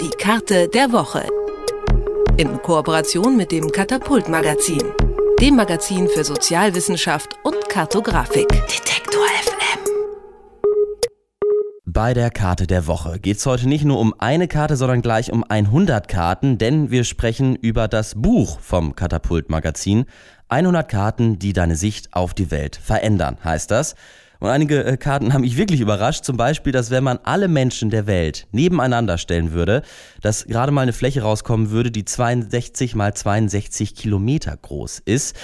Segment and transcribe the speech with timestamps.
[0.00, 1.26] Die Karte der Woche.
[2.36, 4.82] In Kooperation mit dem Katapult Magazin,
[5.40, 8.48] dem Magazin für Sozialwissenschaft und Kartografik.
[8.48, 9.80] Detektor FM.
[11.84, 15.32] Bei der Karte der Woche geht es heute nicht nur um eine Karte, sondern gleich
[15.32, 20.06] um 100 Karten, denn wir sprechen über das Buch vom Katapult Magazin.
[20.48, 23.94] 100 Karten, die deine Sicht auf die Welt verändern, heißt das.
[24.46, 26.24] Und einige äh, Karten haben mich wirklich überrascht.
[26.24, 29.82] Zum Beispiel, dass wenn man alle Menschen der Welt nebeneinander stellen würde,
[30.22, 35.34] dass gerade mal eine Fläche rauskommen würde, die 62 mal 62 Kilometer groß ist.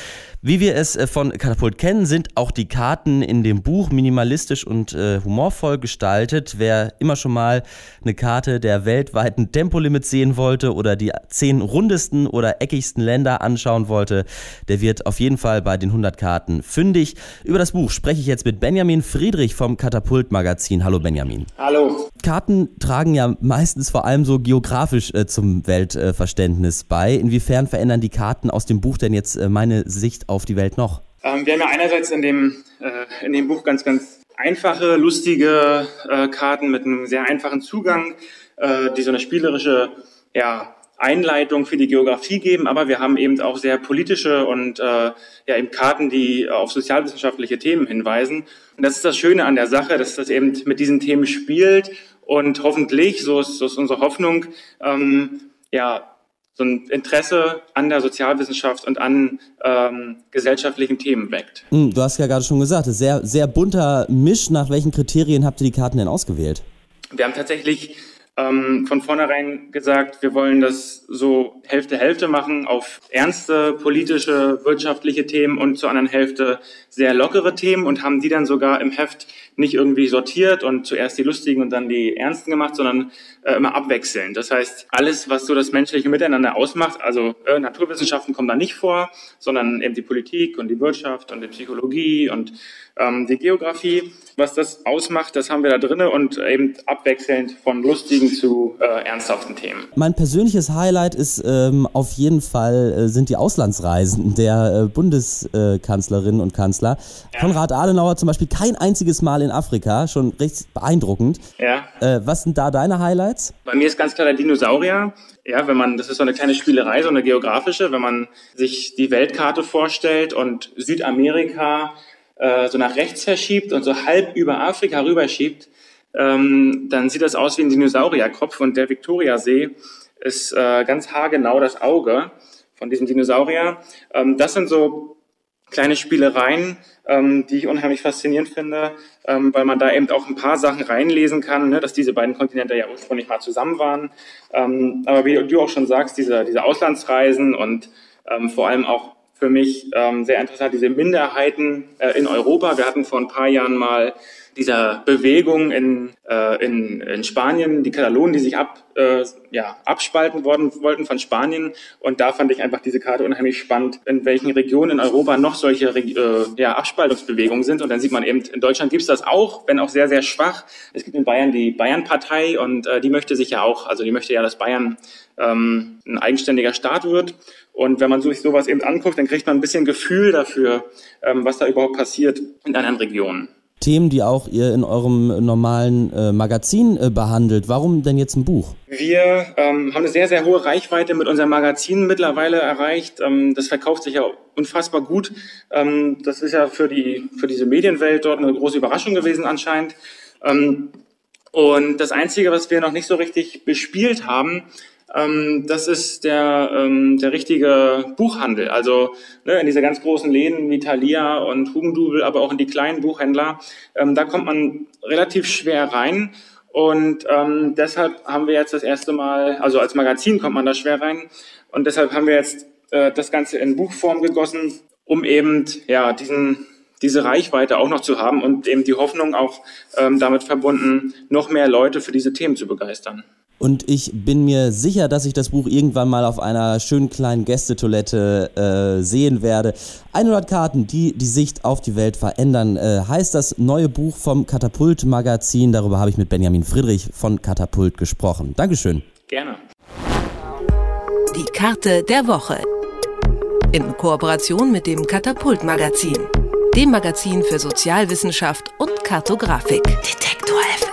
[0.41, 4.65] Wie wir es äh, von Katapult kennen, sind auch die Karten in dem Buch minimalistisch
[4.65, 6.55] und äh, humorvoll gestaltet.
[6.59, 7.65] Wer immer schon mal
[8.03, 13.89] eine Karte der weltweiten Tempolimits sehen wollte oder die zehn rundesten oder eckigsten Länder anschauen
[13.89, 14.27] wollte,
[14.69, 17.17] der wird auf jeden Fall bei den 100 Karten fündig.
[17.43, 20.85] Über das Buch spreche ich jetzt mit Benjamin Friedrich vom Katapult Magazin.
[20.85, 21.47] Hallo Benjamin.
[21.57, 22.11] Hallo.
[22.23, 27.15] Karten tragen ja meistens vor allem so geografisch äh, zum Weltverständnis bei.
[27.15, 30.77] Inwiefern verändern die Karten aus dem Buch denn jetzt äh, meine Sicht auf die Welt
[30.77, 31.01] noch?
[31.23, 35.87] Ähm, wir haben ja einerseits in dem, äh, in dem Buch ganz, ganz einfache, lustige
[36.11, 38.15] äh, Karten mit einem sehr einfachen Zugang,
[38.57, 39.91] äh, die so eine spielerische
[40.35, 45.11] ja, Einleitung für die Geografie geben, aber wir haben eben auch sehr politische und äh,
[45.47, 48.45] ja eben Karten, die auf sozialwissenschaftliche Themen hinweisen.
[48.77, 51.91] Und das ist das Schöne an der Sache, dass das eben mit diesen Themen spielt
[52.23, 54.47] und hoffentlich, so ist, so ist unsere Hoffnung,
[54.81, 55.41] ähm,
[55.73, 56.09] ja
[56.55, 61.65] so ein Interesse an der Sozialwissenschaft und an ähm, gesellschaftlichen Themen weckt.
[61.71, 64.51] Hm, du hast ja gerade schon gesagt, sehr, sehr bunter Misch.
[64.51, 66.63] Nach welchen Kriterien habt ihr die Karten denn ausgewählt?
[67.11, 67.97] Wir haben tatsächlich
[68.37, 75.27] ähm, von vornherein gesagt, wir wollen das so Hälfte Hälfte machen auf ernste politische, wirtschaftliche
[75.27, 76.59] Themen und zur anderen Hälfte
[76.89, 81.19] sehr lockere Themen und haben die dann sogar im Heft nicht irgendwie sortiert und zuerst
[81.19, 83.11] die lustigen und dann die ernsten gemacht, sondern
[83.43, 84.37] äh, immer abwechselnd.
[84.37, 88.75] Das heißt, alles, was so das menschliche Miteinander ausmacht, also äh, Naturwissenschaften kommen da nicht
[88.75, 92.53] vor, sondern eben die Politik und die Wirtschaft und die Psychologie und
[92.99, 94.13] ähm, die Geografie.
[94.37, 99.07] Was das ausmacht, das haben wir da drinne und eben abwechselnd von lustigen zu äh,
[99.07, 99.85] ernsthaften Themen.
[99.95, 106.41] Mein persönliches Highlight ist ähm, auf jeden Fall äh, sind die Auslandsreisen der äh, Bundeskanzlerinnen
[106.41, 106.97] und Kanzler.
[107.35, 107.41] Ja.
[107.41, 111.41] Konrad Adenauer zum Beispiel kein einziges Mal in Afrika, schon recht beeindruckend.
[111.59, 111.85] Ja.
[112.01, 113.55] Äh, was sind da deine Highlights?
[113.65, 115.13] Bei mir ist ganz klar der Dinosaurier.
[115.45, 118.95] Ja, wenn man, das ist so eine kleine Spielerei, so eine geografische, wenn man sich
[118.95, 121.95] die Weltkarte vorstellt und Südamerika
[122.37, 125.69] äh, so nach rechts verschiebt und so halb über Afrika rüberschiebt,
[126.15, 129.71] ähm, dann sieht das aus wie ein Dinosaurierkopf und der Viktoriasee
[130.21, 132.31] ist äh, ganz haargenau das Auge
[132.75, 133.79] von diesem Dinosaurier.
[134.15, 135.17] Ähm, das sind so
[135.73, 138.93] kleine Spielereien, ähm, die ich unheimlich faszinierend finde,
[139.27, 142.37] ähm, weil man da eben auch ein paar Sachen reinlesen kann, ne, dass diese beiden
[142.37, 144.11] Kontinente ja ursprünglich mal zusammen waren.
[144.53, 147.89] Ähm, aber wie du auch schon sagst, diese, diese Auslandsreisen und
[148.31, 152.79] ähm, vor allem auch für mich ähm, sehr interessant, diese Minderheiten äh, in Europa.
[152.79, 154.15] Wir hatten vor ein paar Jahren mal
[154.57, 160.45] dieser Bewegung in, äh, in, in Spanien, die Katalonen, die sich ab, äh, ja, abspalten
[160.45, 161.73] worden, wollten von Spanien.
[161.99, 165.57] Und da fand ich einfach diese Karte unheimlich spannend, in welchen Regionen in Europa noch
[165.57, 167.83] solche äh, ja, Abspaltungsbewegungen sind.
[167.83, 170.23] Und dann sieht man eben, in Deutschland gibt es das auch, wenn auch sehr, sehr
[170.23, 170.65] schwach.
[170.93, 174.13] Es gibt in Bayern die Bayern-Partei und äh, die möchte sich ja auch, also die
[174.13, 174.99] möchte ja, dass Bayern
[175.39, 177.35] ähm, ein eigenständiger Staat wird.
[177.73, 180.85] Und wenn man sich sowas eben anguckt, dann kriegt man ein bisschen Gefühl dafür,
[181.23, 183.49] ähm, was da überhaupt passiert in anderen Regionen.
[183.83, 187.69] Themen, die auch ihr in eurem normalen äh, Magazin äh, behandelt.
[187.69, 188.75] Warum denn jetzt ein Buch?
[188.87, 193.21] Wir ähm, haben eine sehr, sehr hohe Reichweite mit unserem Magazin mittlerweile erreicht.
[193.21, 194.23] Ähm, das verkauft sich ja
[194.57, 195.33] unfassbar gut.
[195.71, 199.97] Ähm, das ist ja für, die, für diese Medienwelt dort eine große Überraschung gewesen anscheinend.
[200.45, 200.91] Ähm,
[201.51, 204.63] und das Einzige, was wir noch nicht so richtig bespielt haben,
[205.15, 208.69] ähm, das ist der, ähm, der richtige Buchhandel.
[208.69, 209.15] Also
[209.45, 213.01] ne, in diese ganz großen Läden wie Thalia und Hugendubel, aber auch in die kleinen
[213.01, 213.59] Buchhändler,
[213.95, 216.31] ähm, da kommt man relativ schwer rein.
[216.73, 220.73] Und ähm, deshalb haben wir jetzt das erste Mal, also als Magazin kommt man da
[220.73, 221.29] schwer rein.
[221.71, 224.73] Und deshalb haben wir jetzt äh, das Ganze in Buchform gegossen,
[225.05, 226.67] um eben ja diesen
[227.03, 229.61] diese Reichweite auch noch zu haben und eben die Hoffnung auch
[229.97, 233.25] ähm, damit verbunden, noch mehr Leute für diese Themen zu begeistern.
[233.63, 237.45] Und ich bin mir sicher, dass ich das Buch irgendwann mal auf einer schönen kleinen
[237.45, 239.75] Gästetoilette äh, sehen werde.
[240.13, 244.47] 100 Karten, die die Sicht auf die Welt verändern, äh, heißt das neue Buch vom
[244.47, 245.71] Katapult Magazin.
[245.71, 248.55] Darüber habe ich mit Benjamin Friedrich von Katapult gesprochen.
[248.57, 249.05] Dankeschön.
[249.29, 249.55] Gerne.
[251.37, 252.59] Die Karte der Woche.
[253.71, 256.19] In Kooperation mit dem Katapult Magazin,
[256.75, 259.85] dem Magazin für Sozialwissenschaft und Kartografik.
[259.85, 260.92] Detektor FM.